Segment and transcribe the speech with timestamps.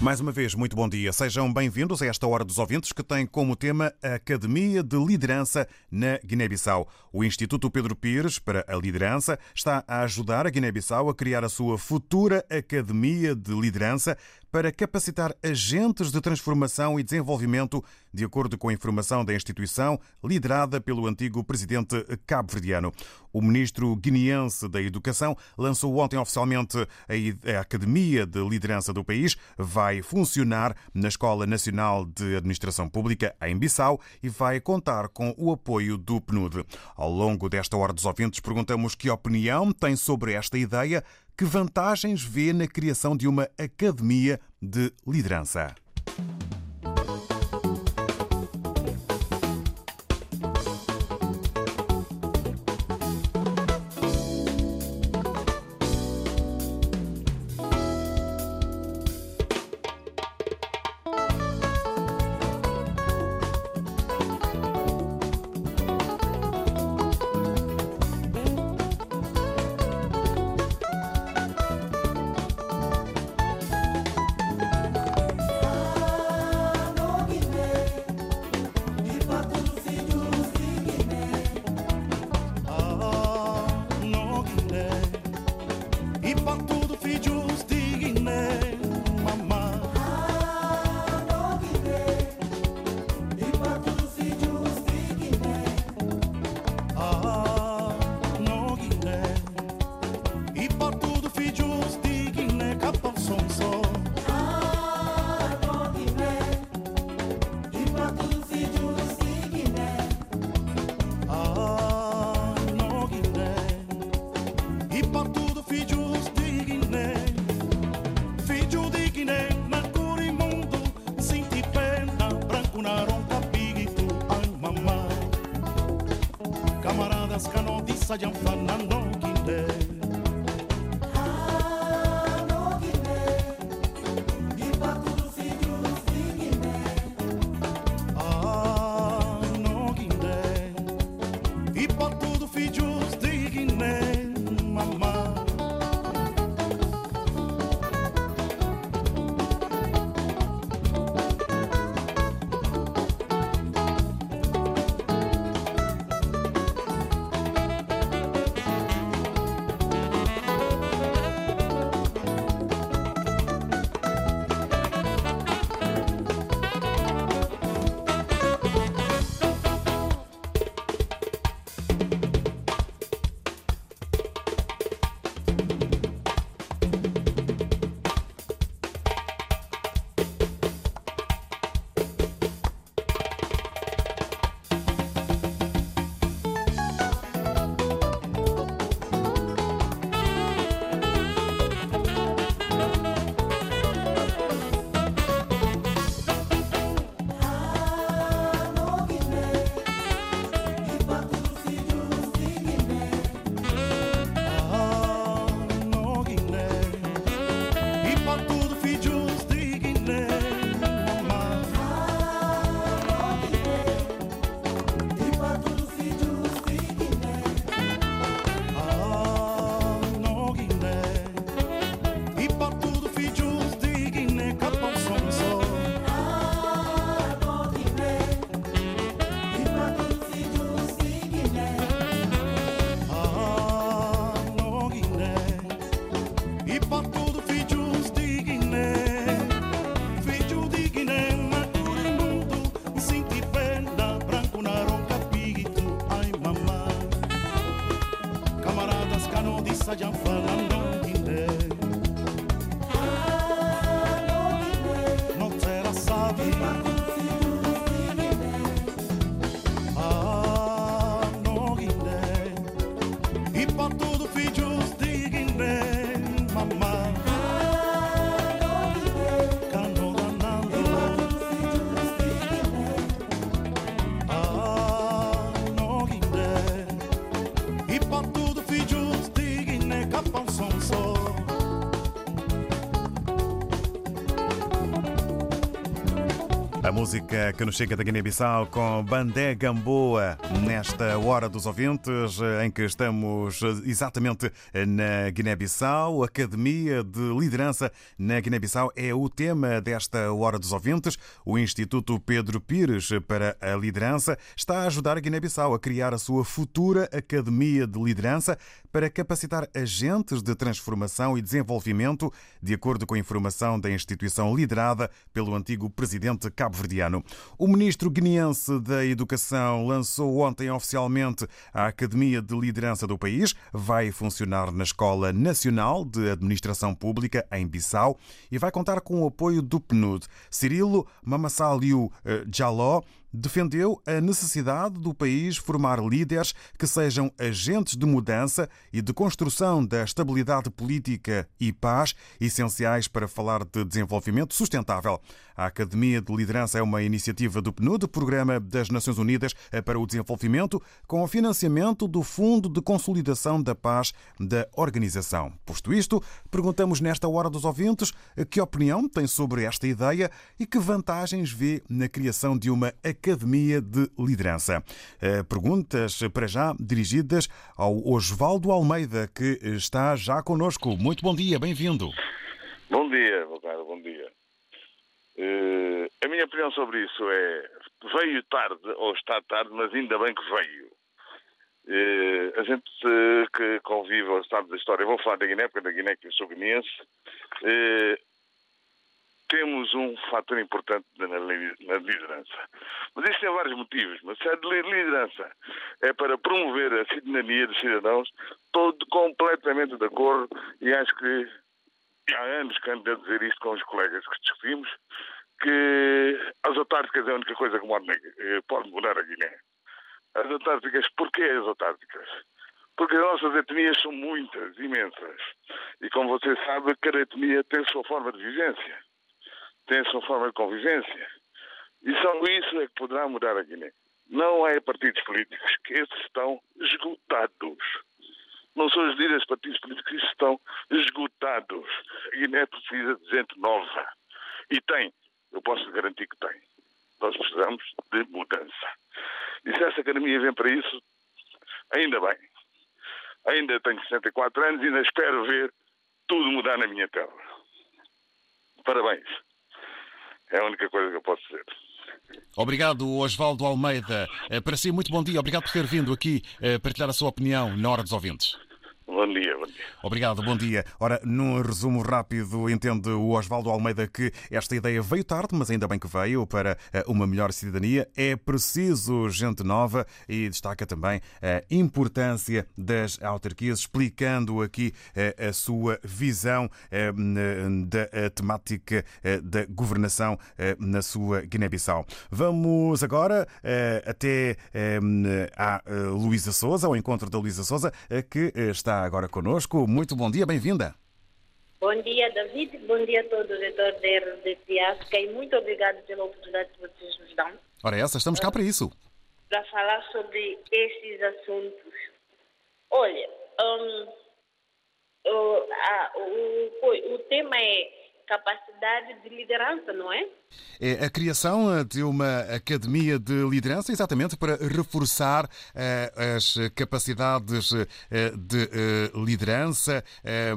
[0.00, 1.10] Mais uma vez, muito bom dia.
[1.10, 5.66] Sejam bem-vindos a esta Hora dos Ouvintes que tem como tema a Academia de Liderança
[5.90, 6.86] na Guiné-Bissau.
[7.10, 11.48] O Instituto Pedro Pires para a Liderança está a ajudar a Guiné-Bissau a criar a
[11.48, 14.18] sua futura Academia de Liderança
[14.50, 20.80] para capacitar agentes de transformação e desenvolvimento, de acordo com a informação da instituição liderada
[20.80, 22.92] pelo antigo presidente cabo-verdiano.
[23.32, 29.36] O ministro guineense da Educação lançou ontem oficialmente a Academia de Liderança do país.
[29.58, 35.52] Vai funcionar na Escola Nacional de Administração Pública, em Bissau, e vai contar com o
[35.52, 36.64] apoio do PNUD.
[36.96, 41.04] Ao longo desta hora dos ouvintes, perguntamos que opinião tem sobre esta ideia
[41.36, 45.74] que vantagens vê na criação de uma academia de liderança?
[287.36, 292.82] Música que nos chega da Guiné-Bissau com Bandé Gamboa, nesta hora dos ouvintes, em que
[292.82, 294.50] estamos exatamente
[294.86, 296.24] na Guiné-Bissau.
[296.24, 301.18] Academia de Liderança na Guiné-Bissau é o tema desta hora dos ouvintes.
[301.44, 306.18] O Instituto Pedro Pires para a Liderança está a ajudar a Guiné-Bissau a criar a
[306.18, 308.58] sua futura Academia de Liderança
[308.92, 315.10] para capacitar agentes de transformação e desenvolvimento, de acordo com a informação da instituição liderada
[315.32, 317.24] pelo antigo presidente cabo-verdiano.
[317.58, 323.54] O ministro guineense da Educação lançou ontem oficialmente a Academia de Liderança do país.
[323.72, 328.18] Vai funcionar na Escola Nacional de Administração Pública, em Bissau,
[328.50, 330.26] e vai contar com o apoio do PNUD.
[330.50, 332.10] Cirilo Mamassaliu
[332.52, 333.02] Jaló
[333.36, 339.84] defendeu a necessidade do país formar líderes que sejam agentes de mudança e de construção
[339.84, 345.20] da estabilidade política e paz, essenciais para falar de desenvolvimento sustentável.
[345.54, 349.54] A Academia de Liderança é uma iniciativa do PNUD, Programa das Nações Unidas
[349.84, 355.52] para o Desenvolvimento, com o financiamento do Fundo de Consolidação da Paz da organização.
[355.64, 358.12] Posto isto, perguntamos nesta hora dos ouvintes
[358.50, 363.25] que opinião tem sobre esta ideia e que vantagens vê na criação de uma Academia
[363.34, 364.84] de Liderança.
[365.48, 370.96] Perguntas para já dirigidas ao Osvaldo Almeida, que está já conosco.
[370.96, 372.10] Muito bom dia, bem-vindo.
[372.90, 374.30] Bom dia, bom dia.
[375.38, 377.70] Uh, a minha opinião sobre isso é
[378.14, 380.86] veio tarde, ou está tarde, mas ainda bem que veio.
[381.88, 385.82] Uh, a gente uh, que convive ao estado da história, vou falar da Guiné, porque
[385.82, 386.88] da Guiné que eu sou guineense,
[389.48, 392.68] temos um fator importante na, liderança.
[393.14, 395.50] Mas isso tem vários motivos, mas se de liderança
[396.02, 398.30] é para promover a cidadania dos cidadãos,
[398.66, 400.48] estou completamente de acordo
[400.80, 401.48] e acho que
[402.34, 404.88] há anos que ando a dizer isto com os colegas que discutimos,
[405.60, 407.86] que as autárquicas é a única coisa que
[408.68, 409.58] pode mudar a Guiné.
[410.34, 412.28] As autárquicas, porquê as autárquicas?
[412.96, 415.40] Porque as nossas etnias são muitas, imensas.
[416.00, 419.05] E como você sabe, cada etnia tem a sua forma de vivência,
[419.86, 421.28] tem a sua forma de convivência.
[422.02, 423.90] E só isso é que poderá mudar a Guiné.
[424.28, 427.78] Não é partidos políticos, que esses estão esgotados
[428.76, 430.60] não são os líderes partidos políticos que estão
[430.90, 431.86] esgotados.
[432.26, 434.06] A Guiné precisa de gente nova.
[434.70, 435.12] E tem.
[435.50, 436.60] Eu posso garantir que tem.
[437.20, 438.86] Nós precisamos de mudança.
[439.64, 441.02] E se essa academia vem para isso,
[441.90, 442.36] ainda bem.
[443.46, 445.72] Ainda tenho 64 anos e ainda espero ver
[446.28, 447.32] tudo mudar na minha terra.
[448.84, 449.26] Parabéns.
[450.56, 451.64] É a única coisa que eu posso dizer.
[452.56, 454.26] Obrigado, Osvaldo Almeida.
[454.48, 455.38] Eh, para si, muito bom dia.
[455.38, 458.56] Obrigado por ter vindo aqui eh, partilhar a sua opinião na hora dos ouvintes.
[459.08, 459.84] Bom dia, bom dia.
[460.02, 460.84] Obrigado, bom dia.
[460.98, 465.86] Ora, num resumo rápido, entende o Osvaldo Almeida que esta ideia veio tarde, mas ainda
[465.86, 468.08] bem que veio para eh, uma melhor cidadania.
[468.16, 475.52] É preciso gente nova e destaca também a importância das autarquias, explicando aqui eh, a
[475.52, 477.12] sua visão eh,
[477.86, 479.04] da temática
[479.42, 480.36] da governação
[480.80, 482.04] na sua Guiné-Bissau.
[482.30, 483.46] Vamos agora
[484.04, 484.56] até
[485.56, 487.92] a Luísa Souza, ao encontro da Luísa Souza,
[488.30, 489.86] que está agora conosco.
[489.86, 490.94] Muito bom dia, bem-vinda.
[491.80, 492.78] Bom dia, David.
[492.86, 496.80] Bom dia a todos os leitores da RDP África e muito obrigado pela oportunidade que
[496.80, 497.52] vocês nos dão.
[497.84, 498.90] Ora, essa, estamos cá para isso.
[499.48, 501.92] Para falar sobre estes assuntos.
[502.90, 503.28] Olha,
[503.60, 504.08] um,
[505.26, 507.92] o, a, o, o tema é
[508.26, 510.26] capacidade de liderança, não é?
[510.80, 517.86] É a criação de uma academia de liderança, exatamente para reforçar uh, as capacidades uh,
[518.36, 518.68] de
[519.14, 520.04] liderança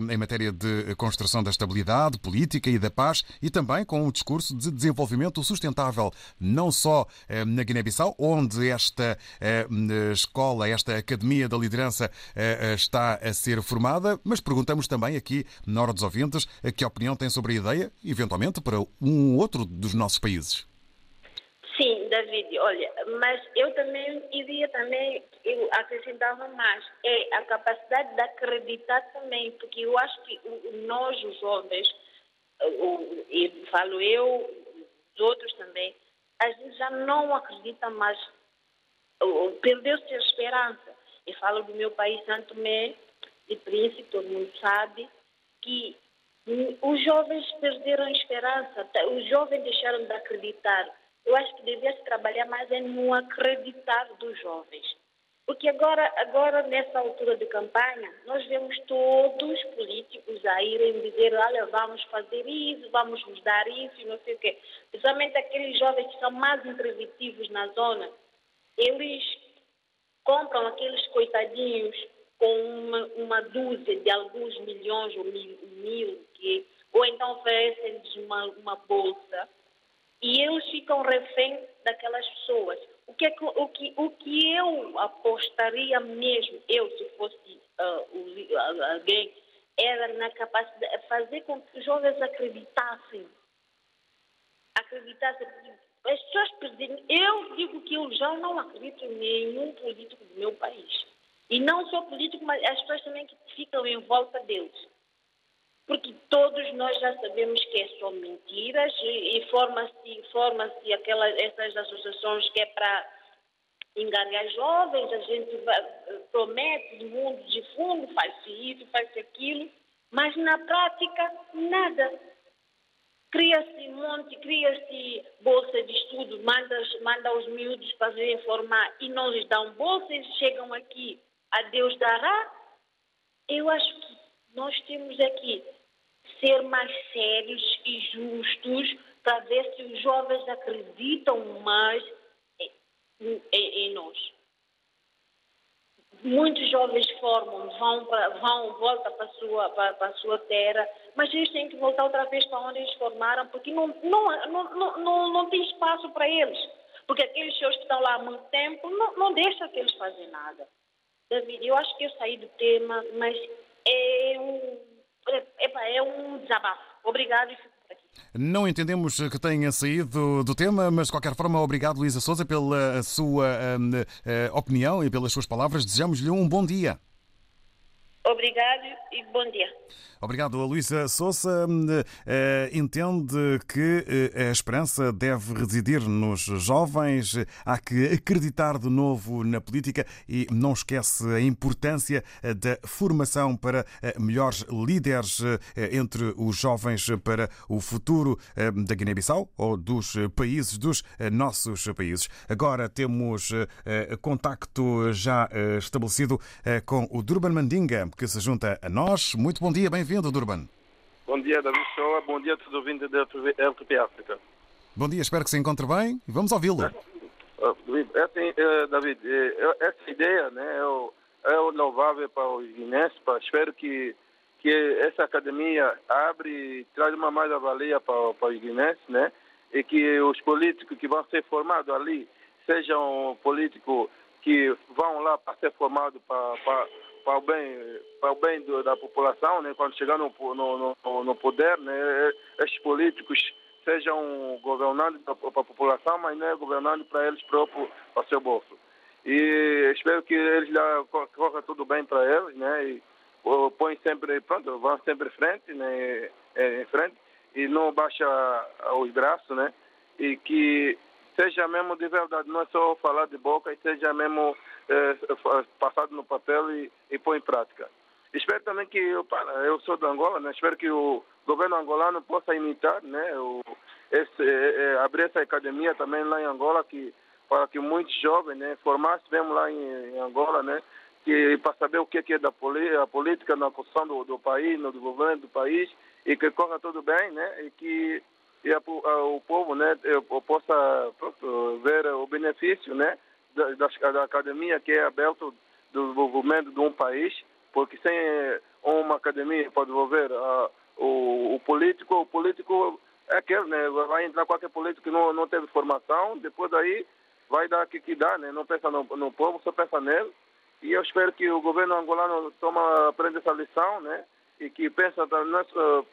[0.10, 4.56] em matéria de construção da estabilidade política e da paz e também com o discurso
[4.56, 7.06] de desenvolvimento sustentável, não só
[7.48, 9.18] na Guiné-Bissau, onde esta
[10.12, 12.10] escola, esta academia da liderança
[12.76, 17.30] está a ser formada, mas perguntamos também aqui, na hora dos ouvintes, que opinião tem
[17.30, 20.68] sobre a ideia, eventualmente, para um outro dos nossos países.
[21.78, 28.22] Sim, David, olha, mas eu também iria também, eu acrescentava mais, é a capacidade de
[28.22, 30.40] acreditar também, porque eu acho que
[30.86, 31.88] nós, os jovens,
[33.30, 35.96] e falo eu, os outros também,
[36.42, 38.20] a gente já não acredita mais,
[39.62, 40.96] perdeu-se a esperança.
[41.26, 42.96] Eu falo do meu país, Santo Tomé
[43.48, 45.10] e Príncipe, todo mundo sabe,
[45.62, 45.96] que
[46.82, 50.90] os jovens perderam a esperança, tá, os jovens deixaram de acreditar.
[51.26, 54.98] Eu acho que devia se trabalhar mais é no acreditar dos jovens.
[55.46, 61.34] Porque agora, agora, nessa altura de campanha, nós vemos todos os políticos a irem dizer,
[61.34, 64.58] olha, vamos fazer isso, vamos nos dar isso não sei o quê.
[64.92, 68.10] Principalmente aqueles jovens que são mais intransitivos na zona,
[68.78, 69.24] eles
[70.24, 71.96] compram aqueles coitadinhos
[72.38, 78.46] com uma, uma dúzia de alguns milhões ou mil, mil que, ou então oferecem-lhes uma,
[78.46, 79.50] uma bolsa
[80.22, 82.80] e eles ficam refém daquelas pessoas.
[83.08, 88.84] O que, é que, o, que, o que eu apostaria mesmo, eu se fosse uh,
[88.94, 89.34] alguém,
[89.78, 93.28] era na capacidade de fazer com que os jovens acreditassem.
[94.78, 95.48] Acreditassem.
[96.06, 97.04] As pessoas perdem.
[97.10, 101.08] Eu digo que eu já não acredito em nenhum político do meu país.
[101.50, 104.88] E não só político, mas as pessoas também que ficam em volta deles
[105.90, 112.66] porque todos nós já sabemos que só mentiras e, forma-se forma essas associações que é
[112.68, 113.12] para
[113.96, 115.84] enganar jovens, a gente vai,
[116.32, 119.68] promete mundo de fundo, faz-se isso, faz-se aquilo,
[120.12, 122.20] mas na prática nada.
[123.32, 129.32] Cria-se monte, cria-se bolsa de estudo, manda, manda os miúdos para virem formar e não
[129.32, 131.20] lhes dão bolsa, eles chegam aqui,
[131.50, 132.54] a Deus dará.
[133.48, 134.18] Eu acho que
[134.54, 135.64] nós temos aqui
[136.40, 142.04] ser mais sérios e justos para ver se os jovens acreditam mais
[143.20, 144.18] em, em nós.
[146.24, 150.88] Muitos jovens formam, vão, para, vão voltam para a, sua, para, para a sua terra,
[151.16, 154.98] mas eles têm que voltar outra vez para onde eles formaram, porque não, não, não,
[154.98, 156.58] não, não tem espaço para eles.
[157.08, 160.28] Porque aqueles senhores que estão lá há muito tempo não, não deixam que eles fazem
[160.28, 160.68] nada.
[161.30, 163.38] David, eu acho que eu saí do tema, mas
[163.88, 164.89] é um
[165.28, 166.82] é, é um desabafo.
[167.04, 168.04] Obrigado e fico por aqui.
[168.34, 173.02] Não entendemos que tenha saído do tema, mas de qualquer forma, obrigado, Luísa Souza, pela
[173.04, 173.48] sua
[173.80, 173.92] um,
[174.26, 175.86] eh, opinião e pelas suas palavras.
[175.86, 177.00] Desejamos-lhe um bom dia.
[178.26, 179.68] Obrigado e bom dia.
[180.22, 180.58] Obrigado.
[180.58, 187.38] Luísa Souça uh, entende que uh, a esperança deve residir nos jovens.
[187.66, 193.56] Há que acreditar de novo na política e não esquece a importância eh, da formação
[193.56, 193.86] para
[194.20, 195.42] melhores líderes
[195.76, 202.28] entre os jovens para o futuro da Guiné-Bissau ou dos países, dos nossos países.
[202.48, 203.52] Agora temos
[204.22, 206.40] contacto já estabelecido
[206.86, 209.34] com o Durban Mandinga, que se junta a nós.
[209.36, 210.68] Muito bom dia, bem-vindo, Durban.
[211.28, 212.22] Bom dia, David Shoa.
[212.22, 214.40] Bom dia a todos os ouvintes da LTP África.
[214.96, 216.20] Bom dia, espero que se encontre bem.
[216.28, 216.84] Vamos ouvi-lo.
[216.84, 218.54] É assim,
[218.90, 219.20] David,
[219.80, 220.66] essa ideia né,
[221.46, 223.18] é, é louvável para os guinenses.
[223.42, 224.16] Espero que,
[224.60, 224.70] que
[225.02, 229.32] essa academia abre e traz uma mais-valia para, para os guinenses, né?
[229.72, 232.28] E que os políticos que vão ser formados ali
[232.66, 234.10] sejam políticos
[234.42, 236.88] que vão lá para ser formados para, para
[237.24, 239.74] para o bem, para o bem do, da população, né?
[239.76, 242.32] quando chegar no, no, no, no poder, né?
[242.60, 248.28] estes políticos sejam governantes para a população, mas não é governando para eles próprios, para
[248.28, 248.78] seu bolso.
[249.26, 251.04] E espero que eles lá
[251.36, 252.86] corra tudo bem para eles, né?
[252.86, 253.04] E
[253.78, 256.30] põem sempre, pronto, vão sempre em frente, né?
[256.56, 257.16] Em frente
[257.56, 258.26] e não baixa
[258.96, 259.74] os braços, né?
[260.18, 260.98] E que
[261.40, 264.58] seja mesmo de verdade, não é só falar de boca, e seja mesmo
[264.90, 265.18] é,
[265.80, 267.90] passado no papel e, e pôr em prática.
[268.34, 270.52] Espero também que, eu sou de Angola, né?
[270.52, 273.40] espero que o governo angolano possa imitar, né?
[273.40, 273.62] O,
[274.12, 277.14] esse, é, é, abrir essa academia também lá em Angola, que,
[277.48, 280.82] para que muitos jovens né, formassem mesmo lá em, em Angola, né?
[281.24, 284.92] Que, para saber o que é da a política na construção do, do país, no
[284.92, 285.90] desenvolvimento do país,
[286.26, 287.64] e que corra tudo bem, né?
[287.64, 288.24] E que
[288.64, 289.98] e a, a, o povo né,
[290.46, 291.12] possa
[291.84, 293.18] ver o benefício né,
[293.56, 295.54] da, da, academia que é aberto
[295.94, 297.34] do desenvolvimento de um país,
[297.72, 298.14] porque sem
[298.84, 303.00] uma academia para desenvolver uh, o, o, político, o político
[303.30, 307.06] é aquele, né, vai entrar qualquer político que não, não teve formação, depois daí
[307.50, 310.32] vai dar o que, que dá, né, não pensa no, no povo, só pensa nele.
[310.82, 314.24] E eu espero que o governo angolano toma, aprenda essa lição, né,
[314.60, 316.04] e que pensa não, uh,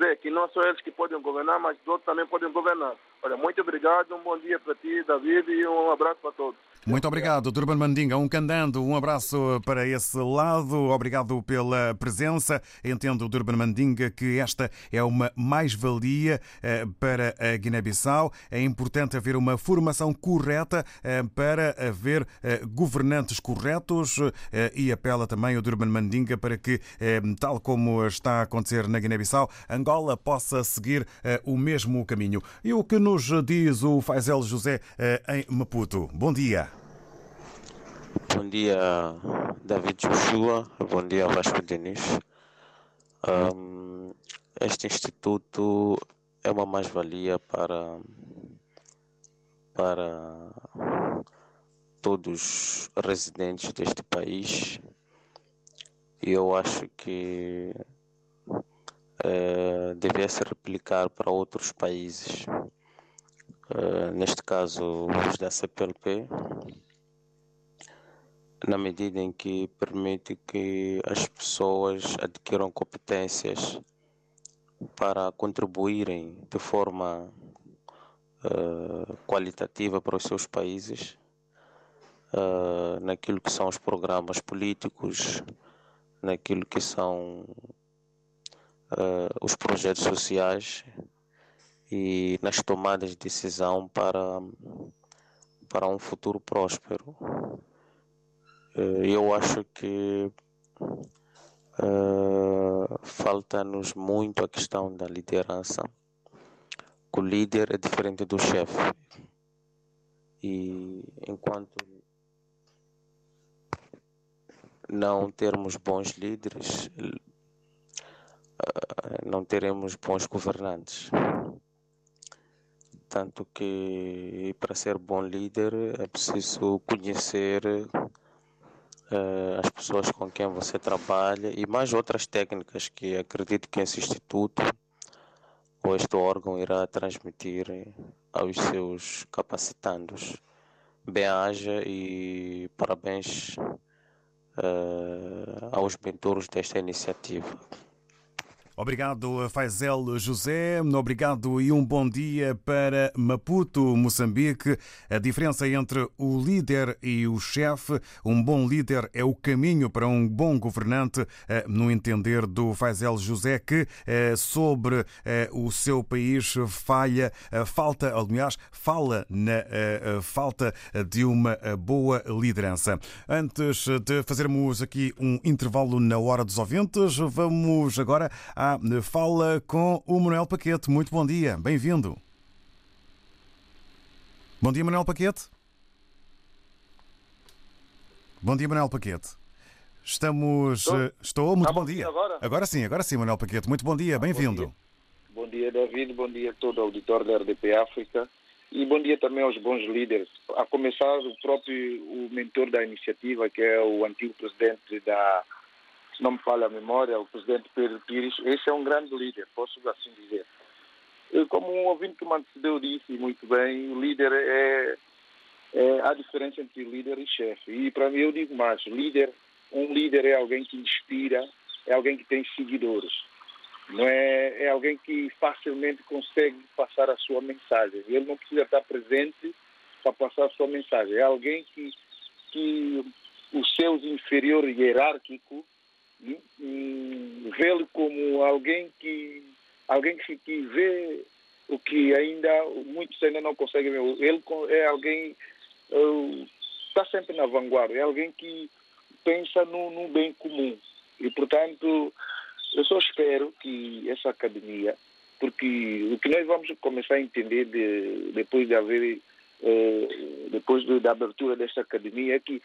[0.00, 2.94] dizer que não são eles que podem governar, mas outros também podem governar.
[3.22, 6.69] Olha, muito obrigado, um bom dia para ti, David, e um abraço para todos.
[6.86, 8.16] Muito obrigado, Durban Mandinga.
[8.16, 10.74] Um candando, um abraço para esse lado.
[10.88, 12.62] Obrigado pela presença.
[12.82, 18.32] Entendo, Durban Mandinga, que esta é uma mais-valia eh, para a Guiné-Bissau.
[18.50, 24.16] É importante haver uma formação correta eh, para haver eh, governantes corretos
[24.74, 26.80] e apela também o Durban Mandinga para que,
[27.38, 31.06] tal como está a acontecer na Guiné-Bissau, Angola possa seguir
[31.44, 32.42] o mesmo caminho.
[32.64, 34.80] E o que nos diz o Faisel José
[35.28, 36.08] em Maputo?
[36.12, 36.69] Bom dia.
[38.34, 38.78] Bom dia,
[39.64, 40.64] David Joshua.
[40.78, 42.18] Bom dia, Vasco Denis.
[43.26, 44.14] Um,
[44.60, 45.98] este instituto
[46.44, 47.98] é uma mais-valia para,
[49.74, 50.52] para
[52.00, 54.80] todos os residentes deste país
[56.22, 57.74] e eu acho que
[58.48, 62.46] uh, devia se replicar para outros países.
[63.70, 66.28] Uh, neste caso, os da CPLP,
[68.66, 73.80] na medida em que permite que as pessoas adquiram competências
[74.96, 77.32] para contribuírem de forma
[78.44, 81.18] uh, qualitativa para os seus países
[82.34, 85.42] uh, naquilo que são os programas políticos,
[86.20, 87.46] naquilo que são
[88.92, 90.84] uh, os projetos sociais
[91.90, 94.40] e nas tomadas de decisão para,
[95.68, 97.16] para um futuro próspero.
[98.80, 100.32] Uh, eu acho que
[103.02, 105.82] falta-nos muito a questão da liderança.
[107.12, 108.78] O líder é diferente do chefe.
[110.42, 111.76] E enquanto
[114.88, 116.90] não termos bons líderes,
[118.58, 121.10] eh, não teremos bons governantes.
[123.08, 127.62] Tanto que para ser bom líder é preciso conhecer
[129.10, 134.00] uh, as pessoas com quem você trabalha e mais outras técnicas que acredito que esse
[134.00, 134.62] instituto
[135.82, 137.66] ou este órgão irá transmitir
[138.32, 140.36] aos seus capacitandos.
[141.04, 143.78] Bem-haja e parabéns uh,
[145.72, 147.58] aos mentores desta iniciativa.
[148.80, 150.80] Obrigado, Faisel José.
[150.80, 154.74] Obrigado e um bom dia para Maputo, Moçambique.
[155.10, 158.00] A diferença entre o líder e o chefe.
[158.24, 163.18] Um bom líder é o caminho para um bom governante, eh, no entender do Faisel
[163.18, 167.30] José, que eh, sobre eh, o seu país falha,
[167.66, 169.62] falta, aliás, fala na
[170.22, 170.72] falta
[171.06, 172.98] de uma boa liderança.
[173.28, 178.69] Antes de fazermos aqui um intervalo na hora dos ouvintes, vamos agora à
[179.02, 180.90] fala com o Manuel Paquete.
[180.90, 182.16] Muito bom dia, bem-vindo.
[184.60, 185.48] Bom dia, Manuel Paquete.
[188.42, 189.28] Bom dia, Manuel Paquete.
[190.04, 190.80] Estamos.
[190.80, 192.06] Estou, eh, Estou muito bom dia.
[192.06, 192.38] Agora?
[192.40, 193.68] agora sim, agora sim, Manuel Paquete.
[193.68, 194.66] Muito bom dia, bem-vindo.
[194.66, 196.12] Bom, bom dia, David.
[196.12, 198.28] Bom dia a todo o auditório da RDP África.
[198.72, 200.28] E bom dia também aos bons líderes.
[200.56, 205.44] A começar o próprio o mentor da iniciativa, que é o antigo presidente da
[206.20, 209.48] se não me falha a memória, o presidente Pedro Pires, esse é um grande líder,
[209.54, 210.44] posso assim dizer.
[211.48, 214.96] Como um ouvinte que me antecedeu disse muito bem, o líder é,
[215.72, 217.72] é a diferença entre líder e chefe.
[217.72, 219.32] E para mim eu digo mais, líder,
[219.72, 221.48] um líder é alguém que inspira,
[221.86, 223.24] é alguém que tem seguidores.
[223.88, 228.04] Não é, é alguém que facilmente consegue passar a sua mensagem.
[228.06, 229.54] Ele não precisa estar presente
[230.02, 231.14] para passar a sua mensagem.
[231.14, 231.90] É alguém que,
[232.52, 233.04] que
[233.54, 235.64] os seus inferiores hierárquicos
[237.58, 239.42] vê-lo como alguém que
[239.88, 241.24] alguém que, que vê
[241.68, 242.48] o que ainda
[242.86, 244.00] muitos ainda não conseguem ver.
[244.18, 245.36] Ele é alguém
[246.88, 248.68] está sempre na vanguarda, é alguém que
[249.24, 250.76] pensa no, no, bem comum.
[251.20, 252.12] E, portanto,
[252.74, 254.96] eu só espero que essa academia,
[255.38, 259.20] porque o que nós vamos começar a entender de, depois de haver,
[259.60, 262.62] uh, depois de, da abertura desta academia, é que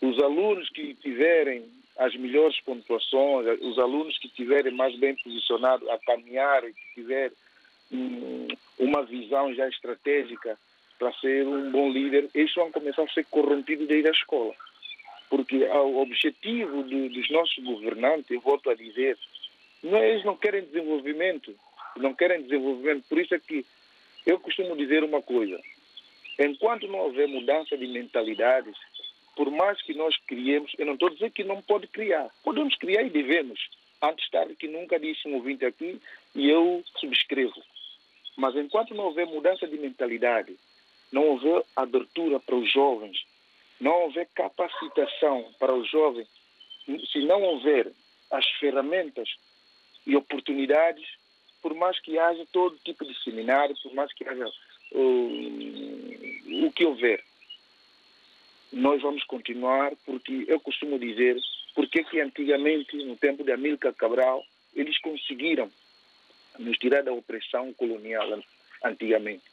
[0.00, 1.64] os alunos que tiverem
[1.98, 7.32] as melhores pontuações, os alunos que estiverem mais bem posicionados a caminhar e que tiverem
[7.92, 10.58] hum, uma visão já estratégica
[10.98, 14.54] para ser um bom líder, eles vão começar a ser corrompidos desde a escola.
[15.28, 19.18] Porque o objetivo do, dos nossos governantes, eu volto a dizer,
[19.82, 21.54] não, é, eles não querem desenvolvimento,
[21.96, 23.04] não querem desenvolvimento.
[23.08, 23.64] Por isso é que
[24.26, 25.58] eu costumo dizer uma coisa,
[26.38, 28.76] enquanto não houver mudança de mentalidades,
[29.36, 32.28] por mais que nós criemos, eu não estou a dizer que não pode criar.
[32.42, 33.60] Podemos criar e devemos.
[34.02, 36.00] Antes tarde que nunca disse um ouvinte aqui
[36.34, 37.62] e eu subscrevo.
[38.36, 40.56] Mas enquanto não houver mudança de mentalidade,
[41.10, 43.24] não houver abertura para os jovens,
[43.80, 46.28] não houver capacitação para os jovens,
[47.10, 47.92] se não houver
[48.30, 49.28] as ferramentas
[50.06, 51.06] e oportunidades,
[51.60, 54.48] por mais que haja todo tipo de seminário, por mais que haja
[54.92, 57.22] uh, o que houver,
[58.72, 61.36] nós vamos continuar, porque eu costumo dizer,
[61.74, 65.70] porque que antigamente, no tempo de Amílcar Cabral, eles conseguiram
[66.58, 68.42] nos tirar da opressão colonial
[68.84, 69.44] antigamente.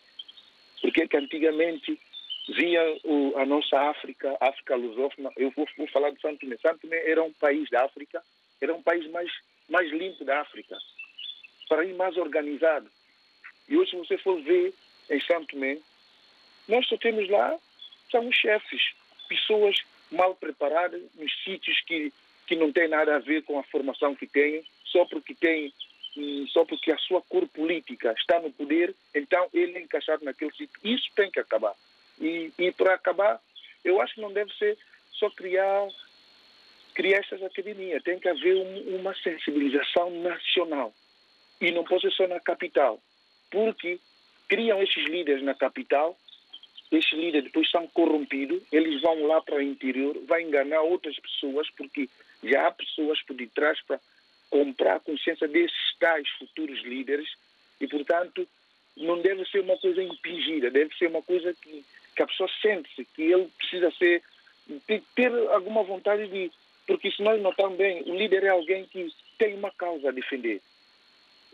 [0.82, 2.00] Porque que antigamente
[2.48, 6.58] via o, a nossa África, África lusófona, eu vou, vou falar de Santo Tomé.
[6.58, 8.24] Santo Tomé era um país da África,
[8.62, 9.32] era um país mais,
[9.70, 10.78] mais limpo da África,
[11.68, 12.90] para ir mais organizado.
[13.68, 14.74] E hoje, se você for ver
[15.10, 15.78] em Santo Tomé,
[16.68, 17.58] nós só temos lá,
[18.10, 18.94] são os chefes,
[19.30, 19.78] pessoas
[20.12, 22.12] mal preparadas, nos sítios que,
[22.48, 25.72] que não têm nada a ver com a formação que têm, só porque têm
[26.52, 30.80] só porque a sua cor política está no poder, então ele é encaixado naquele sítio.
[30.84, 31.74] Isso tem que acabar.
[32.20, 33.40] E, e para acabar,
[33.86, 34.78] eu acho que não deve ser
[35.14, 35.88] só criar,
[36.94, 38.04] criar essas academias.
[38.04, 40.94] Tem que haver um, uma sensibilização nacional.
[41.62, 43.00] E não pode ser só na capital.
[43.50, 44.00] Porque
[44.48, 46.18] criam esses líderes na capital,
[46.92, 51.70] esses líderes depois são corrompidos, eles vão lá para o interior, vão enganar outras pessoas,
[51.72, 52.10] porque
[52.44, 54.00] já há pessoas por detrás para
[54.50, 57.30] comprar a consciência desses tais futuros líderes
[57.80, 58.48] e, portanto,
[58.98, 63.06] não deve ser uma coisa impingida, deve ser uma coisa que, que a pessoa sente-se,
[63.06, 64.24] que ele precisa ser,
[65.16, 66.52] ter alguma vontade de.
[66.88, 70.60] Porque se nós notarmos bem, o líder é alguém que tem uma causa a defender.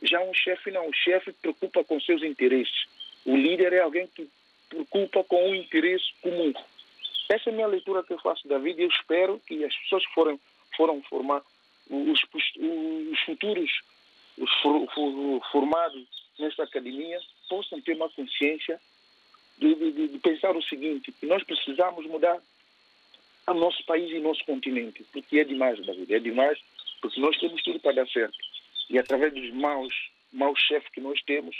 [0.02, 2.86] Já um chefe não, o chefe preocupa com seus interesses.
[3.26, 4.30] O líder é alguém que
[4.76, 6.54] preocupa com o interesse comum.
[7.30, 9.76] Essa é a minha leitura que eu faço da vida e eu espero que as
[9.76, 10.40] pessoas que foram,
[10.76, 11.42] foram formar,
[11.90, 13.72] os, os futuros
[14.38, 14.88] os for,
[15.52, 16.06] formados
[16.38, 18.80] nesta academia possam ter uma consciência
[19.58, 22.42] de, de, de, pensar o seguinte, que nós precisamos mudar
[23.48, 26.60] o nosso país e o nosso continente, porque é demais, David, é demais,
[27.02, 28.38] porque nós temos tudo para dar certo.
[28.90, 29.94] E através dos maus,
[30.34, 31.56] maus chefes que nós temos,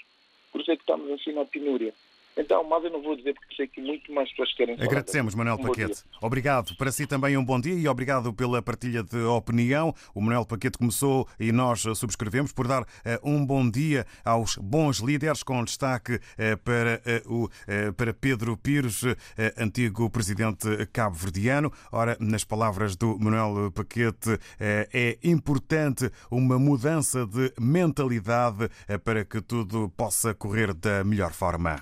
[0.52, 1.94] por isso é que estamos assim na penúria.
[2.38, 4.88] Então, mas eu não vou dizer porque sei que muito mais pessoas querem falar.
[4.88, 6.04] Agradecemos, Manuel um Paquete.
[6.22, 6.76] Obrigado.
[6.76, 9.94] Para si também um bom dia e obrigado pela partilha de opinião.
[10.14, 12.86] O Manuel Paquete começou e nós subscrevemos por dar uh,
[13.24, 17.50] um bom dia aos bons líderes, com destaque uh, para, uh, o,
[17.94, 19.02] para Pedro Pires,
[19.58, 21.72] antigo presidente cabo-verdiano.
[21.92, 28.70] Ora, nas palavras do Manuel Paquete, é importante uma mudança de mentalidade
[29.04, 31.82] para que tudo possa correr da melhor forma.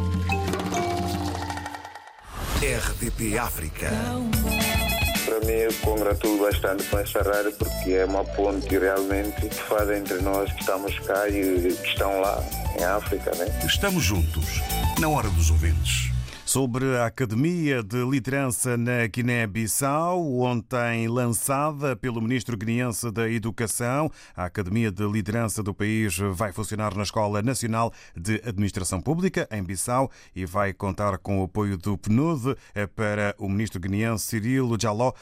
[2.61, 3.89] RDP África.
[5.25, 9.89] Para mim, eu congratulo bastante com essa rádio porque é uma ponte realmente que faz
[9.89, 12.43] entre nós que estamos cá e que estão lá
[12.79, 13.31] em África.
[13.35, 13.47] Né?
[13.65, 14.61] Estamos juntos,
[14.99, 16.10] na hora dos ouvintes
[16.51, 24.11] sobre a Academia de Liderança na Guiné-Bissau, ontem lançada pelo ministro guineense da Educação.
[24.35, 29.63] A Academia de Liderança do país vai funcionar na Escola Nacional de Administração Pública, em
[29.63, 32.57] Bissau, e vai contar com o apoio do PNUD
[32.97, 35.13] para o ministro guineense Cirilo Jaló.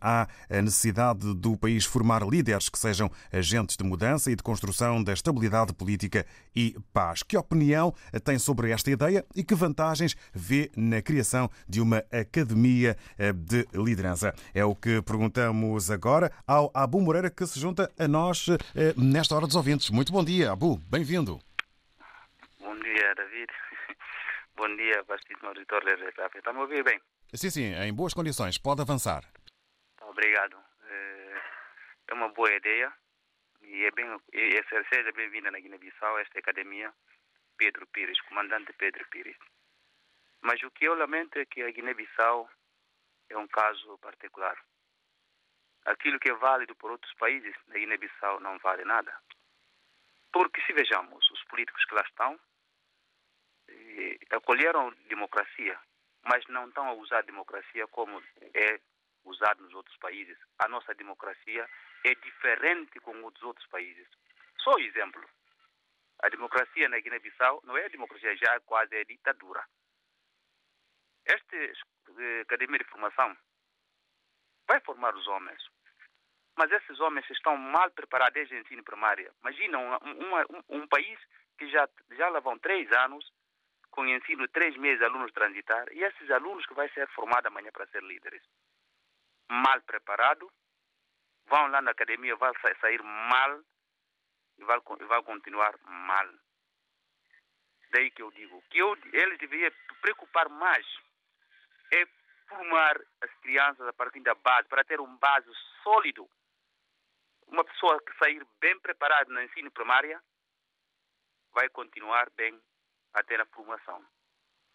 [0.00, 5.04] Há a necessidade do país formar líderes que sejam agentes de mudança e de construção
[5.04, 7.22] da estabilidade política e paz.
[7.22, 7.92] Que opinião
[8.24, 10.16] tem sobre esta ideia e que vantagens
[10.46, 14.32] vê na criação de uma academia eh, de liderança?
[14.54, 19.34] É o que perguntamos agora ao Abu Moreira, que se junta a nós eh, nesta
[19.34, 19.90] hora dos ouvintes.
[19.90, 21.40] Muito bom dia, Abu, bem-vindo.
[22.60, 23.50] Bom dia, David.
[24.56, 26.36] Bom dia, vastíssimo auditório da RTP.
[26.36, 26.98] Está-me a ouvir bem?
[27.34, 28.56] Sim, sim, em boas condições.
[28.56, 29.22] Pode avançar.
[30.00, 30.56] Obrigado.
[30.88, 31.40] Eh,
[32.08, 32.90] é uma boa ideia
[33.62, 36.92] e é bem, e seja bem-vinda na Guiné-Bissau, esta academia,
[37.58, 39.36] Pedro Pires, comandante Pedro Pires.
[40.40, 42.48] Mas o que eu lamento é que a Guiné-Bissau
[43.30, 44.56] é um caso particular.
[45.84, 49.16] Aquilo que é válido por outros países, na Guiné-Bissau não vale nada.
[50.32, 52.38] Porque se vejamos, os políticos que lá estão
[53.68, 55.78] eh, acolheram democracia,
[56.22, 58.22] mas não estão a usar a democracia como
[58.54, 58.80] é
[59.24, 60.36] usado nos outros países.
[60.58, 61.68] A nossa democracia
[62.04, 64.06] é diferente com os outros países.
[64.58, 65.24] Só exemplo.
[66.22, 69.64] A democracia na Guiné-Bissau não é democracia, já quase é ditadura.
[71.26, 73.36] Esta eh, academia de formação
[74.68, 75.62] vai formar os homens.
[76.56, 79.32] Mas esses homens estão mal preparados desde o ensino primário.
[79.42, 81.18] Imagina um, um, um, país
[81.58, 83.30] que já, já vão três anos
[83.90, 87.86] com ensino três meses alunos transitar e esses alunos que vai ser formados amanhã para
[87.88, 88.42] ser líderes.
[89.50, 90.50] Mal preparado,
[91.46, 93.60] vão lá na academia, vão sair mal
[94.58, 96.28] e vão, vão continuar mal.
[97.90, 100.86] Daí que eu digo que eu, eles deveriam preocupar mais
[101.92, 102.06] é
[102.48, 105.50] formar as crianças a partir da base, para ter um base
[105.82, 106.28] sólido.
[107.46, 110.20] Uma pessoa que sair bem preparada no ensino primário
[111.52, 112.60] vai continuar bem
[113.14, 114.04] até na formação.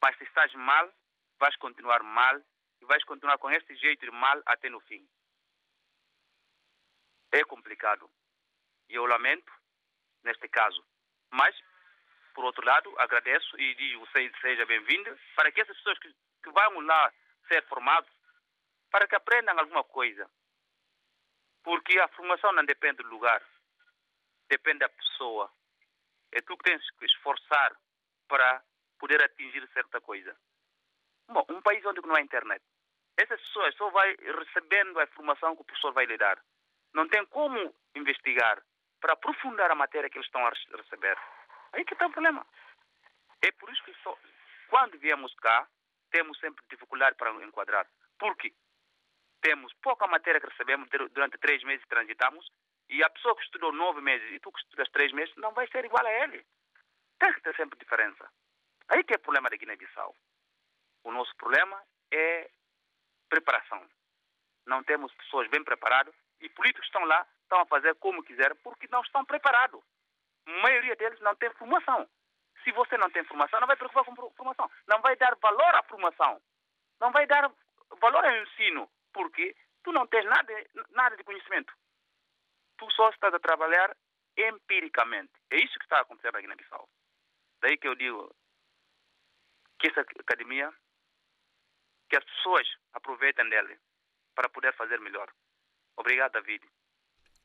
[0.02, 0.91] Mas se estás mal,
[1.38, 2.41] vais continuar mal
[2.82, 5.08] e vais continuar com este jeito de mal até no fim.
[7.32, 8.10] É complicado.
[8.89, 9.52] E eu lamento
[10.24, 10.84] neste caso.
[11.32, 11.56] Mas,
[12.34, 14.08] por outro lado, agradeço e digo
[14.41, 17.13] seja bem-vindo para que essas pessoas que, que vão lá
[17.47, 18.10] ser formados,
[18.89, 20.30] para que aprendam alguma coisa.
[21.63, 23.41] Porque a formação não depende do lugar,
[24.49, 25.51] depende da pessoa.
[26.32, 27.75] É tu que tens que esforçar
[28.27, 28.63] para
[28.99, 30.36] poder atingir certa coisa.
[31.27, 32.63] Bom, um país onde não há internet,
[33.17, 36.41] essas pessoas só vai recebendo a informação que o professor vai lhe dar.
[36.93, 38.62] Não tem como investigar
[38.99, 41.17] para aprofundar a matéria que eles estão a receber.
[41.73, 42.45] Aí que está o problema.
[43.41, 44.17] É por isso que só,
[44.69, 45.67] quando viemos cá,
[46.12, 47.88] temos sempre dificuldade para enquadrar.
[48.19, 48.54] Por quê?
[49.41, 52.47] Temos pouca matéria que recebemos durante três meses transitamos
[52.89, 55.67] e a pessoa que estudou nove meses e tu que estudas três meses não vai
[55.69, 56.45] ser igual a ele.
[57.19, 58.30] Tem que ter sempre diferença.
[58.89, 60.15] Aí que é o problema da Guiné-Bissau.
[61.04, 62.52] O nosso problema é
[63.30, 63.88] preparação.
[64.67, 68.88] Não temos pessoas bem preparadas e políticos estão lá, estão a fazer como quiserem porque
[68.91, 69.82] não estão preparados.
[70.45, 72.08] A maioria deles não tem formação.
[72.63, 74.69] Se você não tem formação, não vai preocupar com formação.
[74.88, 76.41] Não vai dar valor à formação.
[77.00, 77.52] Não vai dar
[78.00, 78.89] valor ao ensino.
[79.13, 80.54] Porque tu não tens nada,
[80.91, 81.74] nada de conhecimento.
[82.78, 83.95] Tu só estás a trabalhar
[84.38, 85.34] empiricamente.
[85.50, 86.88] É isso que está a acontecer na Guiné-Bissau.
[87.62, 88.34] Daí que eu digo
[89.80, 90.71] que essa academia,
[92.10, 93.80] que as pessoas aproveitem dele
[94.36, 95.32] para poder fazer melhor.
[95.97, 96.65] Obrigado, David.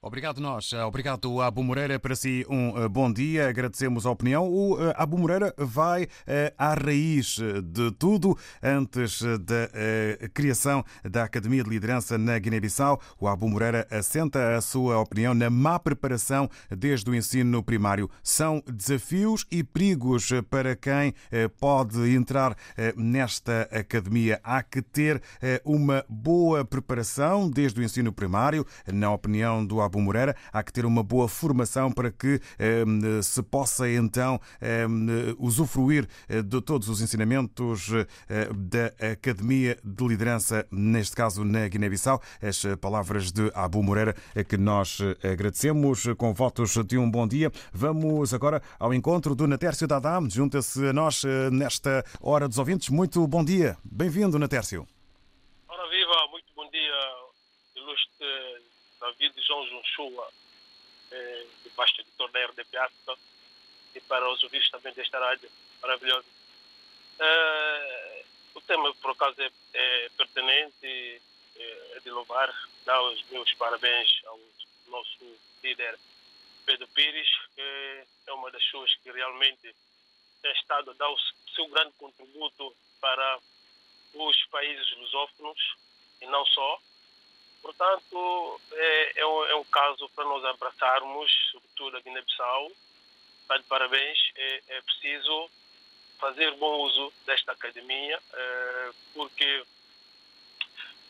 [0.07, 0.73] Obrigado nós.
[0.73, 1.99] Obrigado, Abu Moreira.
[1.99, 3.49] Para si, um eh, bom dia.
[3.49, 4.49] Agradecemos a opinião.
[4.49, 8.39] O eh, Abu Moreira vai eh, à raiz de tudo.
[8.63, 15.01] Antes da criação da Academia de Liderança na Guiné-Bissau, o Abu Moreira assenta a sua
[15.01, 18.09] opinião na má preparação desde o ensino primário.
[18.23, 21.15] São desafios e perigos para quem
[21.59, 22.57] pode entrar
[22.97, 24.41] nesta academia.
[24.45, 25.21] Há que ter
[25.65, 30.85] uma boa preparação desde o ensino primário, na opinião do Abu Moreira, há que ter
[30.85, 37.01] uma boa formação para que ehm, se possa então ehm, usufruir eh, de todos os
[37.01, 37.91] ensinamentos
[38.29, 42.21] eh, da Academia de Liderança, neste caso na Guiné-Bissau.
[42.43, 47.51] As palavras de Abu Moreira eh, que nós agradecemos com votos de um bom dia.
[47.73, 50.29] Vamos agora ao encontro do Natércio Dadam.
[50.29, 52.89] Junta-se a nós nesta hora dos ouvintes.
[52.89, 53.77] Muito bom dia.
[53.85, 54.87] Bem-vindo, Natércio.
[55.69, 56.95] Ora viva, muito bom dia,
[57.77, 58.66] ilustre
[59.13, 60.33] David João Junchua,
[61.11, 63.19] eh, debaixo editor da RDP África,
[63.95, 66.27] e para os ouvintes também desta rádio maravilhosa.
[67.19, 71.23] Eh, o tema, por acaso, é, é pertinente,
[71.59, 72.53] é de louvar,
[72.85, 74.39] dar os meus parabéns ao
[74.89, 75.99] nosso líder
[76.65, 79.75] Pedro Pires, que é uma das pessoas que realmente
[80.43, 81.19] tem estado a dar o
[81.55, 83.39] seu grande contributo para
[84.15, 85.59] os países lusófonos
[86.21, 86.81] e não só,
[87.67, 92.71] Portanto, é, é, um, é um caso para nós abraçarmos, sobretudo a Guiné-Bissau.
[93.43, 94.19] Está de parabéns.
[94.37, 95.51] É, é, preciso
[96.21, 99.65] fazer bom uso desta academia, é, porque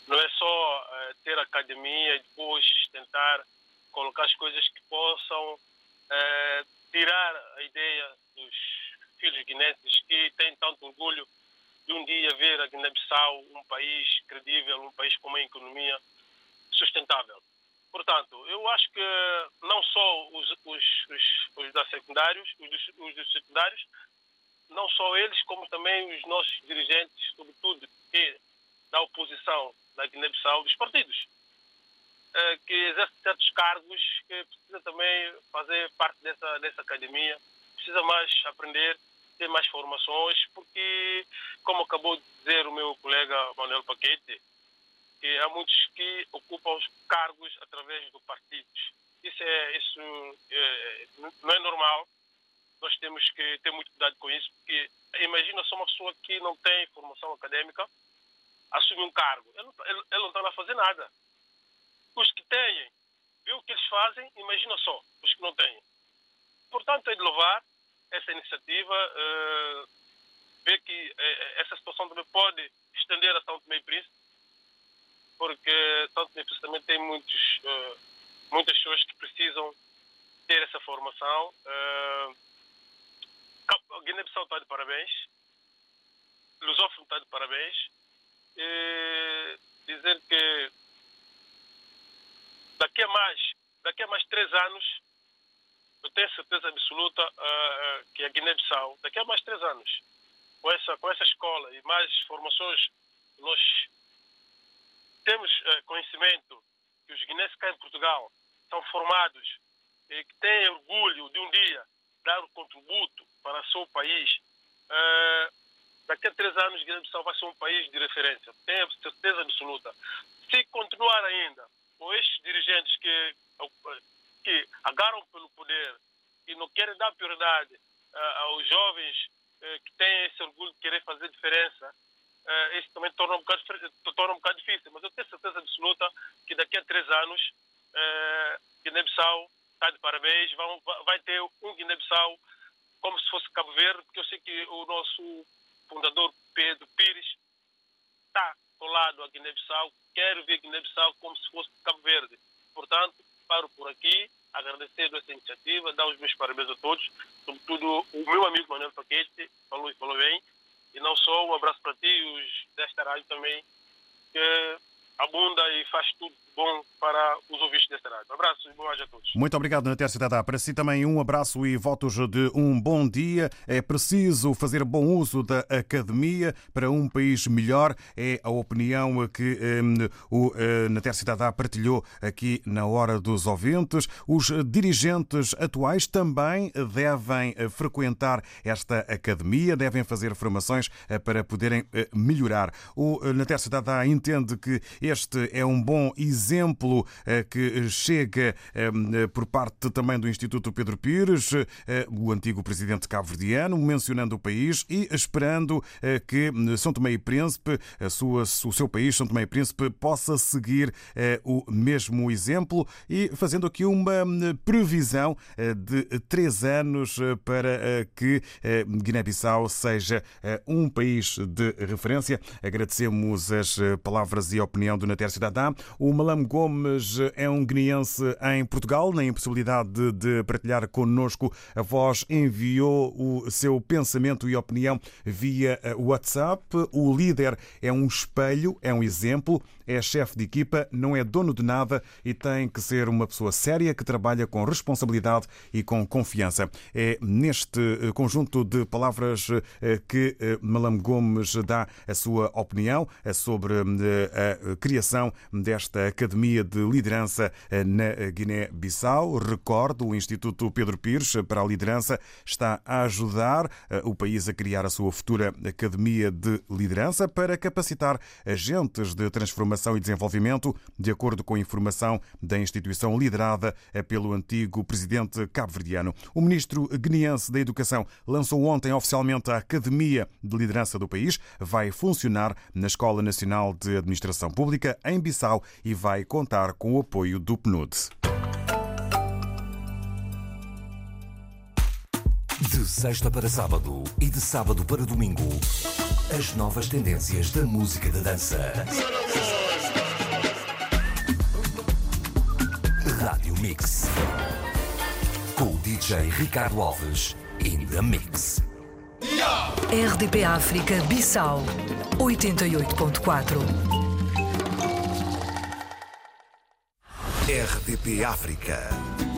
[0.08, 3.44] não é só é, ter academia e depois tentar
[3.92, 5.60] colocar as coisas que possam
[6.10, 8.54] é, tirar a ideia dos
[9.20, 11.28] filhos guinenses que têm tanto orgulho
[11.86, 16.00] de um dia ver a Guiné-Bissau um país credível, um país com uma economia
[16.76, 17.36] sustentável.
[17.90, 19.00] Portanto, eu acho que
[19.62, 21.22] não só os, os, os,
[21.56, 23.86] os da secundários, os dos, os dos secundários,
[24.70, 28.40] não só eles, como também os nossos dirigentes, sobretudo que
[28.90, 31.26] da oposição da Guiné-Bissau, dos partidos,
[32.34, 37.38] eh, que exercem certos cargos, que precisa também fazer parte dessa, dessa academia,
[37.76, 38.98] precisa mais aprender,
[39.38, 41.26] ter mais formações, porque,
[41.62, 44.40] como acabou de dizer o meu colega Manuel Paquete,
[45.26, 48.92] que há muitos que ocupam os cargos através do partidos.
[49.24, 50.00] Isso, é, isso
[50.50, 51.08] é,
[51.42, 52.06] não é normal.
[52.80, 56.56] Nós temos que ter muito cuidado com isso, porque imagina só uma pessoa que não
[56.58, 57.88] tem formação acadêmica
[58.70, 59.50] assume um cargo.
[59.54, 61.10] Ele, ele, não está lá a fazer nada.
[62.14, 62.92] Os que têm,
[63.44, 65.82] vê o que eles fazem, imagina só, os que não têm.
[66.70, 67.64] Portanto, é de louvar
[68.12, 68.94] essa iniciativa.
[68.94, 69.88] Uh,
[70.64, 74.15] vê que eh, essa situação também pode estender a São Tomé e Príncipe,
[75.38, 77.98] porque Príncipe também tem muitos, uh,
[78.50, 79.74] muitas pessoas que precisam
[80.46, 81.54] ter essa formação.
[81.64, 82.36] Uh,
[84.04, 85.10] Guiné-Bissau está de parabéns,
[86.60, 87.76] Lusófono está de parabéns.
[88.56, 90.72] E dizer que
[92.78, 93.40] daqui a mais,
[93.82, 95.02] daqui a mais três anos,
[96.02, 100.02] eu tenho certeza absoluta uh, que a Guiné-Bissau, daqui a mais três anos,
[100.60, 102.88] com essa, com essa escola e mais formações,
[103.38, 103.60] nós
[105.26, 106.62] temos uh, conhecimento
[107.06, 108.30] que os guineenses cá em Portugal
[108.70, 109.58] são formados
[110.08, 111.84] e que têm orgulho de um dia
[112.24, 114.30] dar o contributo para o seu país.
[114.88, 115.52] Uh,
[116.06, 118.54] daqui a três anos, Guiné-Bissau vai ser um país de referência.
[118.64, 119.92] Tenho certeza absoluta.
[120.48, 121.66] Se continuar ainda
[121.98, 123.34] com estes dirigentes que,
[124.44, 125.96] que agarram pelo poder
[126.46, 127.74] e não querem dar prioridade
[128.14, 129.16] aos jovens
[129.84, 131.92] que têm esse orgulho de querer fazer diferença,
[132.46, 133.62] uh, isso também torna um, bocado,
[134.14, 134.90] torna um bocado difícil.
[134.92, 136.08] Mas eu tenho certeza absoluta
[136.46, 137.40] que daqui a três anos,
[137.94, 142.38] uh, Guiné-Bissau está de parabéns, vai, vai ter um Guiné-Bissau
[143.00, 145.46] como se fosse Cabo Verde, porque eu sei que o nosso
[145.88, 147.26] fundador Pedro Pires
[148.26, 152.38] está colado a Guiné-Bissau, quero ver Guiné-Bissau como se fosse Cabo Verde.
[152.74, 153.14] Portanto,
[153.46, 157.10] paro por aqui, agradecer essa iniciativa, dar os meus parabéns a todos,
[157.44, 160.42] sobretudo o meu amigo Manuel Paquete, falou e falou bem,
[160.96, 163.62] e não só, um abraço para ti e os desta rádio também,
[164.32, 164.76] que
[165.18, 168.26] abunda e faz tudo bom para os ouvintes desta rádio.
[168.30, 169.30] Um abraço e boa noite a todos.
[169.34, 170.42] Muito obrigado, Natério Cidadá.
[170.42, 173.50] Para si também um abraço e votos de um bom dia.
[173.66, 177.94] É preciso fazer bom uso da academia para um país melhor.
[178.16, 179.94] É a opinião que um,
[180.30, 184.08] o uh, Natério Cidadá partilhou aqui na Hora dos Ouvintes.
[184.26, 191.84] Os dirigentes atuais também devem eh, frequentar esta academia, devem fazer formações eh, para poderem
[192.14, 192.72] melhorar.
[192.94, 198.90] O Natério Cidadá entende que este é um bom exemplo eh, que chega eh,
[199.32, 201.52] por parte também do Instituto Pedro Pires,
[201.86, 205.82] eh, o antigo presidente cabo-verdiano, mencionando o país e esperando
[206.26, 207.78] que São Tomé e Príncipe,
[208.10, 210.92] sua, o seu país, São Tomé e Príncipe, possa seguir
[211.44, 214.24] o mesmo exemplo e fazendo aqui uma
[214.64, 215.36] previsão
[215.76, 218.42] de três anos para que
[218.86, 220.22] Guiné-Bissau seja
[220.66, 222.40] um país de referência.
[222.62, 224.64] Agradecemos as palavras e a
[224.96, 225.72] do Nater Cidadã.
[225.98, 228.22] O Malam Gomes é um guineense
[228.54, 235.00] em Portugal, na impossibilidade de partilhar connosco a voz, enviou o seu pensamento e opinião
[235.24, 236.64] via WhatsApp.
[236.92, 241.54] O líder é um espelho, é um exemplo, é chefe de equipa, não é dono
[241.54, 246.06] de nada e tem que ser uma pessoa séria que trabalha com responsabilidade e com
[246.06, 246.70] confiança.
[246.94, 247.80] É neste
[248.14, 249.48] conjunto de palavras
[249.80, 256.64] eh, que eh, Malam Gomes dá a sua opinião eh, sobre a criação desta Academia
[256.64, 259.38] de Liderança na Guiné-Bissau.
[259.38, 263.70] Recordo, o Instituto Pedro Pires para a Liderança está a ajudar
[264.04, 269.75] o país a criar a sua futura Academia de Liderança para capacitar agentes de transformação
[269.76, 273.74] Informação e Desenvolvimento, de acordo com a informação da instituição liderada
[274.08, 276.14] pelo antigo presidente cabo-verdiano.
[276.34, 281.38] O ministro guineense da Educação lançou ontem oficialmente a Academia de Liderança do país.
[281.60, 287.00] Vai funcionar na Escola Nacional de Administração Pública, em Bissau, e vai contar com o
[287.00, 287.90] apoio do PNUD.
[292.58, 295.48] De sexta para sábado e de sábado para domingo,
[296.36, 298.72] as novas tendências da música da dança.
[303.18, 304.04] Rádio Mix.
[305.54, 308.62] Com o DJ Ricardo Alves in the Mix.
[309.90, 311.62] RDP África Bissau
[312.18, 313.56] 88.4
[317.48, 319.35] RDP África.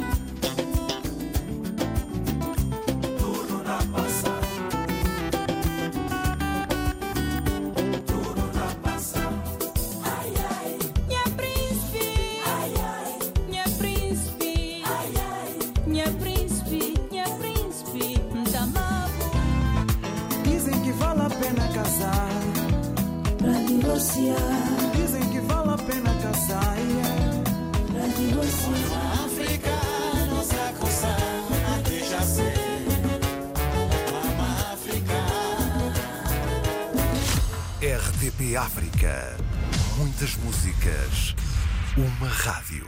[23.89, 24.37] Divorciar.
[24.95, 27.43] Dizem que vale a pena casar yeah.
[27.91, 29.25] pra divorciar.
[29.25, 29.71] África
[30.29, 31.17] nos acusa,
[31.89, 32.55] deixa ser.
[34.13, 35.15] Mama África.
[37.81, 39.37] RDP África.
[39.97, 41.35] Muitas músicas.
[41.97, 42.87] Uma rádio.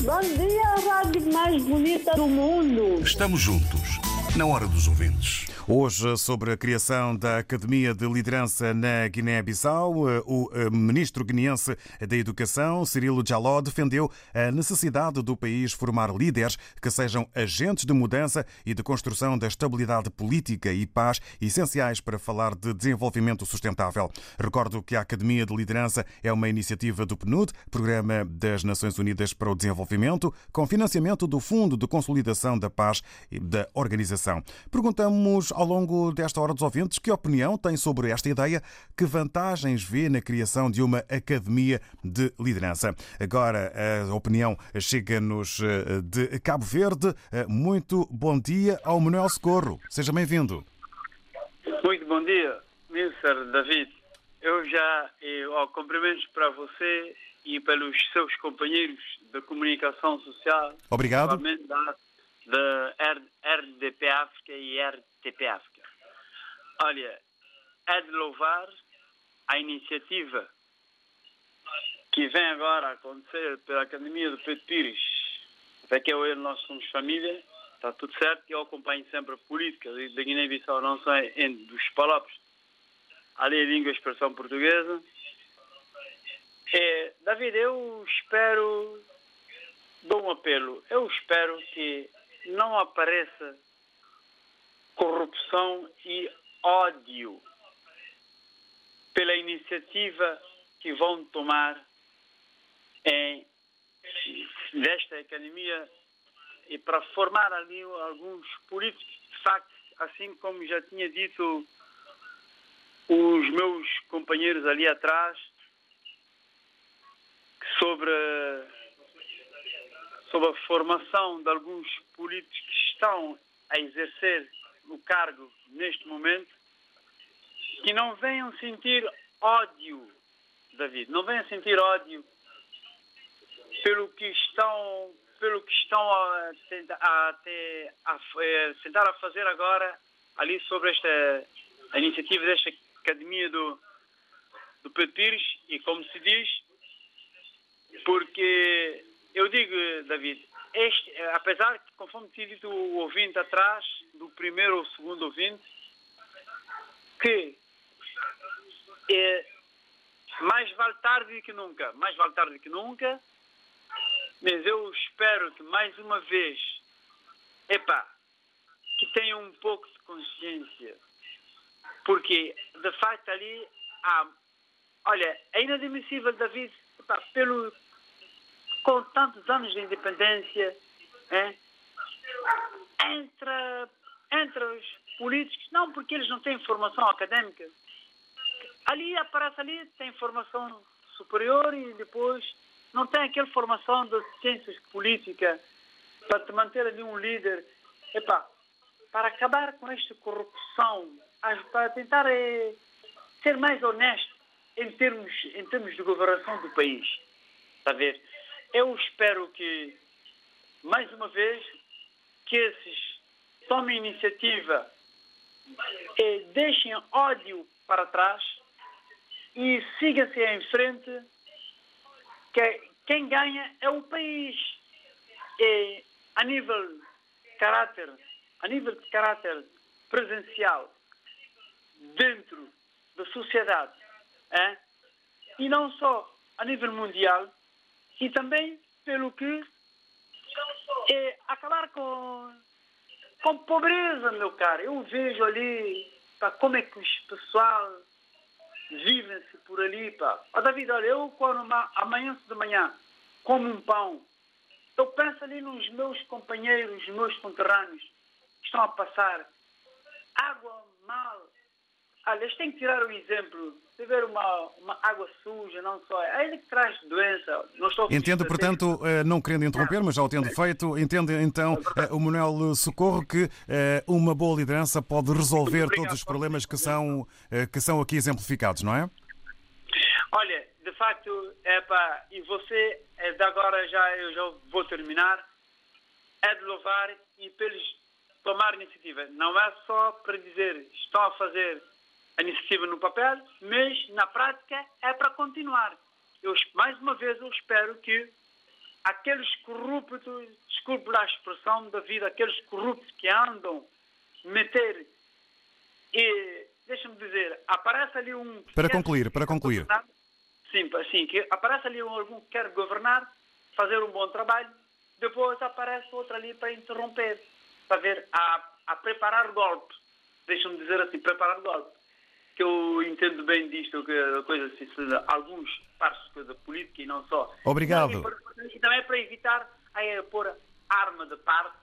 [0.00, 3.02] Bom dia, a rádio mais bonita do mundo.
[3.02, 3.98] Estamos juntos,
[4.36, 5.43] na hora dos ouvintes.
[5.66, 9.94] Hoje, sobre a criação da Academia de Liderança na Guiné-Bissau,
[10.26, 11.74] o ministro guineense
[12.06, 17.94] da Educação, Cirilo Jaló, defendeu a necessidade do país formar líderes que sejam agentes de
[17.94, 24.10] mudança e de construção da estabilidade política e paz, essenciais para falar de desenvolvimento sustentável.
[24.38, 29.32] Recordo que a Academia de Liderança é uma iniciativa do PNUD, Programa das Nações Unidas
[29.32, 33.00] para o Desenvolvimento, com financiamento do Fundo de Consolidação da Paz
[33.32, 34.42] e da Organização.
[34.70, 38.60] Perguntamos ao longo desta hora dos ouvintes que opinião tem sobre esta ideia,
[38.96, 42.94] que vantagens vê na criação de uma academia de liderança.
[43.18, 43.72] Agora
[44.08, 47.14] a opinião chega-nos eh, de Cabo Verde.
[47.32, 49.80] Eh, muito bom dia ao Manuel Socorro.
[49.88, 50.64] Seja bem-vindo.
[51.84, 52.58] Muito bom dia,
[52.90, 53.52] Mr.
[53.52, 53.90] David.
[54.42, 58.98] Eu já eu, ó, cumprimentos para você e pelos seus companheiros
[59.32, 60.74] da comunicação social.
[60.90, 61.36] Obrigado.
[61.66, 61.94] Da,
[62.46, 62.94] da
[63.42, 65.82] RDP África e RTP África.
[66.82, 67.20] Olha,
[67.86, 68.68] é de louvar
[69.48, 70.48] a iniciativa
[72.12, 75.00] que vem agora a acontecer pela Academia do Pedro Pires.
[75.84, 77.42] Até que eu e ele, nós somos família,
[77.74, 82.34] está tudo certo, eu acompanho sempre a política da Guiné-Bissau, não só entre dos palopes,
[83.36, 85.02] ali a língua e a expressão portuguesa.
[86.72, 89.02] É, David, eu espero,
[90.04, 92.08] dou um apelo, eu espero que
[92.46, 93.58] não apareça
[94.94, 96.30] corrupção e
[96.62, 97.40] ódio
[99.12, 100.42] pela iniciativa
[100.80, 101.82] que vão tomar
[103.04, 103.46] em,
[104.74, 105.88] desta academia
[106.68, 111.66] e para formar ali alguns políticos, de facto, assim como já tinha dito
[113.08, 115.38] os meus companheiros ali atrás,
[117.78, 118.10] sobre,
[120.34, 123.38] sobre a formação de alguns políticos que estão
[123.70, 124.50] a exercer
[124.88, 126.50] o cargo neste momento,
[127.84, 129.08] que não venham sentir
[129.40, 130.10] ódio,
[130.72, 132.24] David, não venham sentir ódio
[133.84, 136.50] pelo que estão pelo que estão a,
[137.00, 137.28] a,
[138.06, 138.18] a, a,
[138.82, 139.96] tentar a fazer agora
[140.38, 141.46] ali sobre esta
[141.92, 143.78] a iniciativa desta academia do
[144.82, 146.48] do Pedro Pires e como se diz
[148.04, 149.03] porque
[149.34, 149.74] eu digo
[150.08, 155.62] David este, apesar que conforme tinha dito o ouvinte atrás do primeiro ou segundo ouvinte
[157.20, 157.56] que
[159.10, 159.46] é,
[160.40, 163.20] mais vale tarde que nunca mais vale tarde que nunca
[164.44, 166.60] mas eu espero que mais uma vez,
[167.66, 168.06] epá,
[168.98, 170.96] que tenham um pouco de consciência.
[172.04, 173.66] Porque, de facto, ali
[174.02, 174.26] há.
[175.06, 176.70] Olha, é inadmissível, David,
[177.00, 177.72] epá, pelo,
[178.84, 180.76] com tantos anos de independência,
[181.30, 181.54] é,
[183.10, 183.88] entre,
[184.30, 184.84] entre os
[185.18, 187.64] políticos, não porque eles não têm formação académica.
[188.86, 190.80] Ali aparece ali, tem formação
[191.16, 192.44] superior e depois
[192.92, 195.60] não tem aquela formação de ciências políticas
[196.28, 197.64] para te manter ali um líder.
[198.14, 198.46] Epá,
[199.10, 201.08] para acabar com esta corrupção,
[201.72, 202.74] para tentar é,
[203.42, 204.34] ser mais honesto
[204.76, 207.06] em termos, em termos de governação do país.
[207.78, 208.20] Está a ver?
[208.74, 209.96] Eu espero que,
[210.82, 211.64] mais uma vez,
[212.46, 213.20] que esses
[213.68, 214.92] tomem iniciativa
[216.18, 218.42] e deixem ódio para trás
[219.54, 221.22] e sigam-se em frente
[222.52, 224.56] que quem ganha é o país.
[225.60, 226.04] E
[226.34, 227.00] a nível
[227.60, 228.10] caráter,
[228.58, 229.64] a nível de caráter
[230.10, 230.92] presencial,
[232.16, 232.68] dentro
[233.14, 233.92] da sociedade,
[235.60, 237.48] e não só a nível mundial,
[238.20, 239.64] e também pelo que
[241.10, 242.52] é acabar com,
[243.42, 244.82] com pobreza, meu caro.
[244.82, 248.02] Eu vejo ali pá, como é que o pessoal
[248.90, 250.42] vivem-se por ali, pá.
[250.54, 252.94] Ó, David, olha, eu quando amanhã de manhã
[253.42, 254.24] como um pão,
[254.96, 258.02] eu penso ali nos meus companheiros, nos meus conterrâneos,
[258.60, 259.46] que estão a passar
[260.36, 261.46] água mal.
[262.26, 263.83] Olha, eles têm que tirar o exemplo.
[263.96, 266.20] Se ver uma, uma água suja, não só.
[266.20, 267.64] É ele que traz doença.
[267.76, 271.78] Não estou entendo, portanto, eh, não querendo interromper, mas já o tendo feito, entende então
[271.96, 276.76] eh, o Manuel Socorro que eh, uma boa liderança pode resolver todos os problemas que
[276.76, 277.24] são,
[277.72, 279.08] que são aqui exemplificados, não é?
[280.32, 281.30] Olha, de facto,
[281.62, 285.38] é pá, e você, é, de agora já eu já vou terminar,
[286.42, 287.82] é de louvar e para eles
[288.42, 289.26] tomar iniciativa.
[289.32, 291.80] Não é só para dizer estão a fazer
[292.36, 295.96] a iniciativa no papel, mas na prática é para continuar.
[296.42, 298.28] Eu, mais uma vez, eu espero que
[299.04, 303.86] aqueles corruptos, desculpe lá a expressão da vida, aqueles corruptos que andam
[304.44, 305.06] meter
[306.12, 308.62] E, deixa-me dizer, aparece ali um...
[308.74, 309.86] Para concluir, para concluir.
[310.70, 313.28] Sim, assim, que aparece ali um, algum que quer governar,
[313.76, 314.70] fazer um bom trabalho,
[315.18, 317.40] depois aparece outro ali para interromper,
[317.88, 319.94] para ver, a, a preparar golpe.
[320.46, 321.96] Deixa-me dizer assim, preparar golpe.
[322.56, 324.88] Que eu entendo bem disto, que a coisa se
[325.26, 327.52] alguns partes coisa política e não só.
[327.64, 328.12] Obrigado.
[328.12, 328.36] E, para-
[328.72, 330.52] e também para evitar aí, pôr
[330.88, 331.76] arma de parte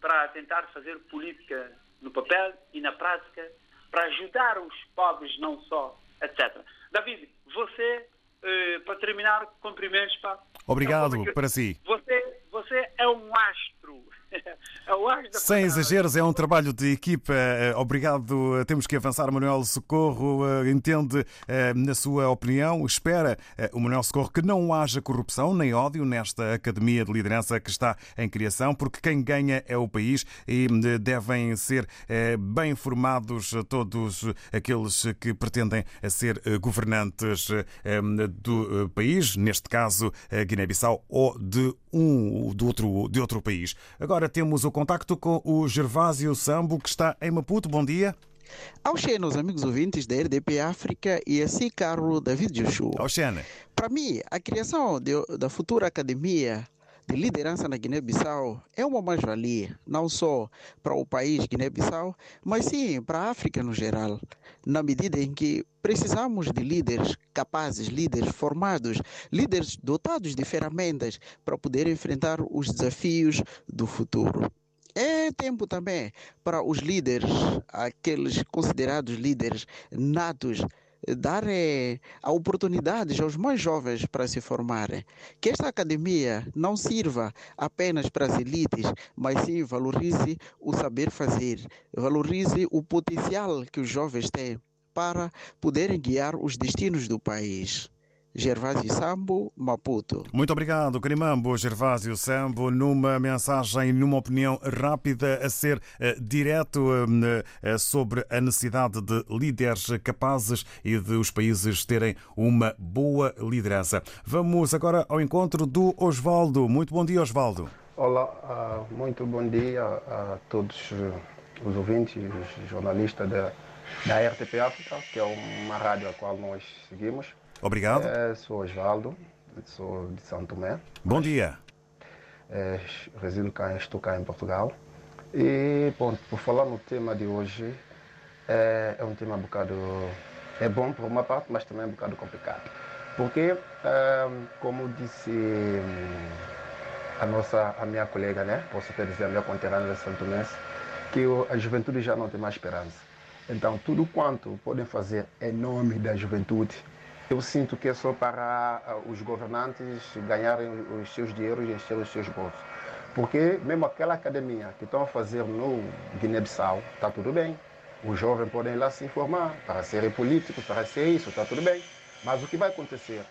[0.00, 3.46] para tentar fazer política no papel e na prática,
[3.90, 6.56] para ajudar os pobres não só, etc.
[6.90, 8.06] David, você,
[8.42, 10.38] eh, para terminar, cumprimentos, pá.
[10.66, 11.78] Obrigado para si.
[11.84, 14.02] Você, você é um astro.
[14.86, 17.32] é o astro Sem exageros, é um trabalho de equipa.
[17.34, 18.64] Eh, Obrigado.
[18.66, 19.30] Temos que avançar.
[19.30, 24.72] Manuel Socorro eh, entende, eh, na sua opinião, espera eh, o Manuel Socorro que não
[24.72, 29.62] haja corrupção nem ódio nesta academia de liderança que está em criação, porque quem ganha
[29.66, 36.40] é o país e eh, devem ser eh, bem formados todos aqueles que pretendem ser
[36.44, 38.00] eh, governantes eh,
[38.30, 43.74] do eh, país, neste caso eh, Guiné-Bissau ou de um de outro, de outro país.
[44.00, 47.68] Agora temos o contacto com o Gervásio Sambo, que está em Maputo.
[47.68, 48.14] Bom dia.
[48.84, 52.90] Auxene, amigos ouvintes da RDP África e assim, caro David Joshua.
[52.98, 53.40] Auxene.
[53.74, 56.66] Para mim, a criação de- da futura academia
[57.12, 60.48] de liderança na Guiné-Bissau é uma mais-valia, não só
[60.82, 64.18] para o país Guiné-Bissau, mas sim para a África no geral,
[64.64, 68.98] na medida em que precisamos de líderes capazes, líderes formados,
[69.30, 74.50] líderes dotados de ferramentas para poder enfrentar os desafios do futuro.
[74.94, 77.30] É tempo também para os líderes,
[77.68, 80.62] aqueles considerados líderes natos,
[81.16, 85.04] dar eh, a oportunidades aos mais jovens para se formarem.
[85.40, 88.86] Que esta academia não sirva apenas para as elites,
[89.16, 94.58] mas sim valorize o saber fazer, valorize o potencial que os jovens têm
[94.94, 95.30] para
[95.60, 97.91] poderem guiar os destinos do país.
[98.34, 100.24] Gervásio Sambo, Maputo.
[100.32, 106.88] Muito obrigado, Carimambo Gervásio Sambo, numa mensagem, numa opinião rápida a ser eh, direto
[107.62, 114.02] eh, sobre a necessidade de líderes capazes e de os países terem uma boa liderança.
[114.24, 116.68] Vamos agora ao encontro do Osvaldo.
[116.68, 117.68] Muito bom dia, Osvaldo.
[117.96, 120.92] Olá, ah, muito bom dia a todos
[121.64, 123.52] os ouvintes, os jornalistas da,
[124.06, 127.26] da RTP África, que é uma rádio a qual nós seguimos.
[127.62, 128.04] Obrigado.
[128.08, 129.16] Eh, sou Osvaldo,
[129.64, 130.80] sou de São Tomé.
[131.04, 131.56] Bom dia.
[132.50, 132.80] Eh,
[133.20, 134.72] resido cá, estou cá em Portugal.
[135.32, 137.72] E, bom, por falar no tema de hoje,
[138.48, 139.74] é, é um tema um bocado.
[140.60, 142.68] É bom por uma parte, mas também é um bocado complicado.
[143.16, 145.30] Porque, eh, como disse
[147.20, 148.64] a nossa, a minha colega, né?
[148.72, 150.44] Posso até dizer a minha conterrânea de São Tomé,
[151.12, 152.98] que a juventude já não tem mais esperança.
[153.48, 156.74] Então, tudo quanto podem fazer em nome da juventude,
[157.30, 160.68] eu sinto que é só para ah, os governantes ganharem
[161.00, 162.60] os seus dinheiros e encher os seus bolsos.
[163.14, 165.82] Porque mesmo aquela academia que estão a fazer no
[166.20, 167.56] Guiné-Bissau, está tudo bem.
[168.04, 171.62] Os jovens podem ir lá se informar para serem políticos, para ser isso, está tudo
[171.62, 171.82] bem.
[172.24, 173.22] Mas o que vai acontecer?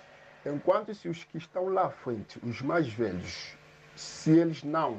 [0.46, 3.56] Enquanto se os que estão lá à frente, os mais velhos,
[3.96, 4.98] se eles não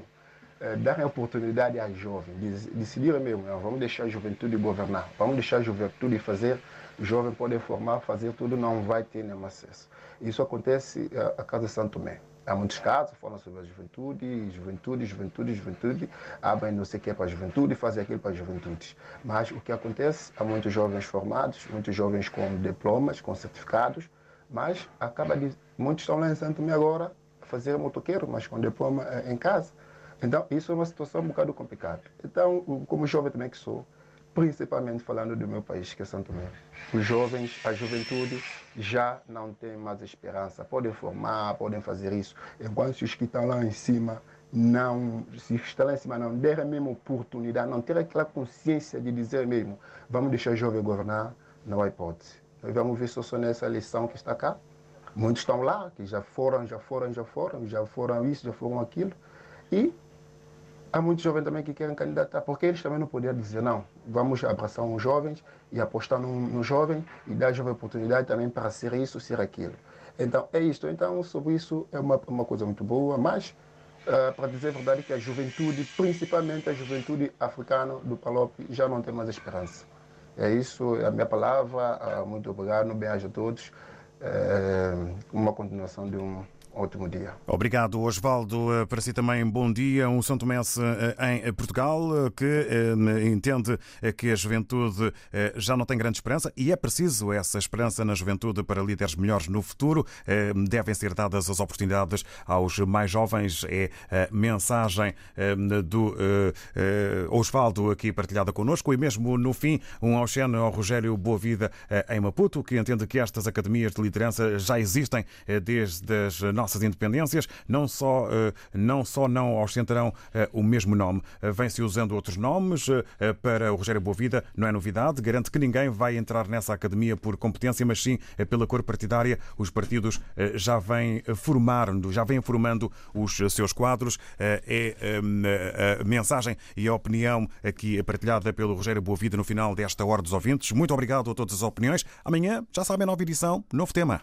[0.60, 5.56] eh, darem oportunidade às jovens, de- decidirem mesmo, vamos deixar a juventude governar, vamos deixar
[5.58, 6.58] a juventude fazer,
[6.98, 9.88] o jovem pode formar, fazer tudo, não vai ter nenhum acesso.
[10.20, 12.20] Isso acontece eh, a casa Santo Tomé.
[12.44, 17.14] Há muitos casos, falam sobre a juventude, juventude, juventude, juventude, abrem não sei o que
[17.14, 18.96] para a juventude, fazem aquilo para a juventude.
[19.24, 24.10] Mas o que acontece, há muitos jovens formados, muitos jovens com diplomas, com certificados,
[24.50, 25.52] mas acaba de.
[25.78, 29.36] Muitos estão lá em Santo Tomé agora a fazer motoqueiro, mas com diploma eh, em
[29.36, 29.72] casa.
[30.20, 32.02] Então, isso é uma situação um bocado complicada.
[32.24, 33.86] Então, como jovem também que sou,
[34.34, 36.48] principalmente falando do meu país, que é Santo Tomé,
[36.92, 38.42] os jovens, a juventude
[38.76, 40.64] já não tem mais esperança.
[40.64, 44.22] Podem formar, podem fazer isso, enquanto os que estão lá em cima
[44.52, 49.10] não, se estão lá em cima não derem mesmo oportunidade, não ter aquela consciência de
[49.10, 49.78] dizer mesmo,
[50.10, 52.34] vamos deixar jovem governar, não há hipótese.
[52.62, 54.56] Nós vamos ver só, só nessa eleição que está cá.
[55.14, 58.80] Muitos estão lá, que já foram, já foram, já foram, já foram isso, já foram
[58.80, 59.12] aquilo.
[59.70, 59.92] E
[60.92, 64.42] há muitos jovens também que querem candidatar, porque eles também não poderiam dizer, não, vamos
[64.44, 68.92] abraçar uns jovens e apostar no, no jovem e dar jovem oportunidade também para ser
[68.94, 69.74] isso, ser aquilo.
[70.18, 70.88] Então, é isto.
[70.88, 73.54] Então, sobre isso, é uma, uma coisa muito boa, mas,
[74.06, 78.88] ah, para dizer a verdade, que a juventude, principalmente a juventude africana do Palop, já
[78.88, 79.84] não tem mais esperança.
[80.36, 81.98] É isso, é a minha palavra.
[82.00, 83.72] ah, muito obrigado, beijo a todos.
[84.20, 84.92] É,
[85.32, 86.44] uma continuação de um
[86.74, 87.34] ótimo dia.
[87.46, 88.72] Obrigado, Osvaldo.
[88.72, 90.08] Eh, Para si também, bom dia.
[90.08, 93.78] Um São Tomense eh, em Portugal que eh, entende
[94.16, 98.14] que a juventude eh, já não tem grande esperança e é preciso essa esperança na
[98.14, 100.04] juventude para líderes melhores no futuro.
[100.26, 103.64] Eh, Devem ser dadas as oportunidades aos mais jovens.
[103.68, 105.54] É a mensagem eh,
[105.84, 111.16] do eh, eh, Osvaldo aqui partilhada connosco e mesmo no fim, um Oxeno ao Rogério
[111.16, 116.12] Boavida eh, em Maputo, que entende que estas academias de liderança já existem eh, desde
[116.26, 121.50] as nossas independências, não só eh, não, só não ostentarão eh, o mesmo nome, eh,
[121.50, 122.86] vem-se usando outros nomes.
[123.40, 127.36] Para o Rogério Boavida não é novidade, garante que ninguém vai entrar nessa academia por
[127.36, 129.38] competência, mas sim pela cor partidária.
[129.56, 130.20] Os partidos
[130.54, 134.18] já vêm formando, já vêm formando os seus quadros.
[134.38, 140.04] É eh, a mensagem e a opinião aqui partilhada pelo Rogério Boavida no final desta
[140.04, 140.72] Hora dos Ouvintes.
[140.72, 142.04] Muito obrigado a todas as opiniões.
[142.24, 144.22] Amanhã, já sabem, nova edição, novo tema.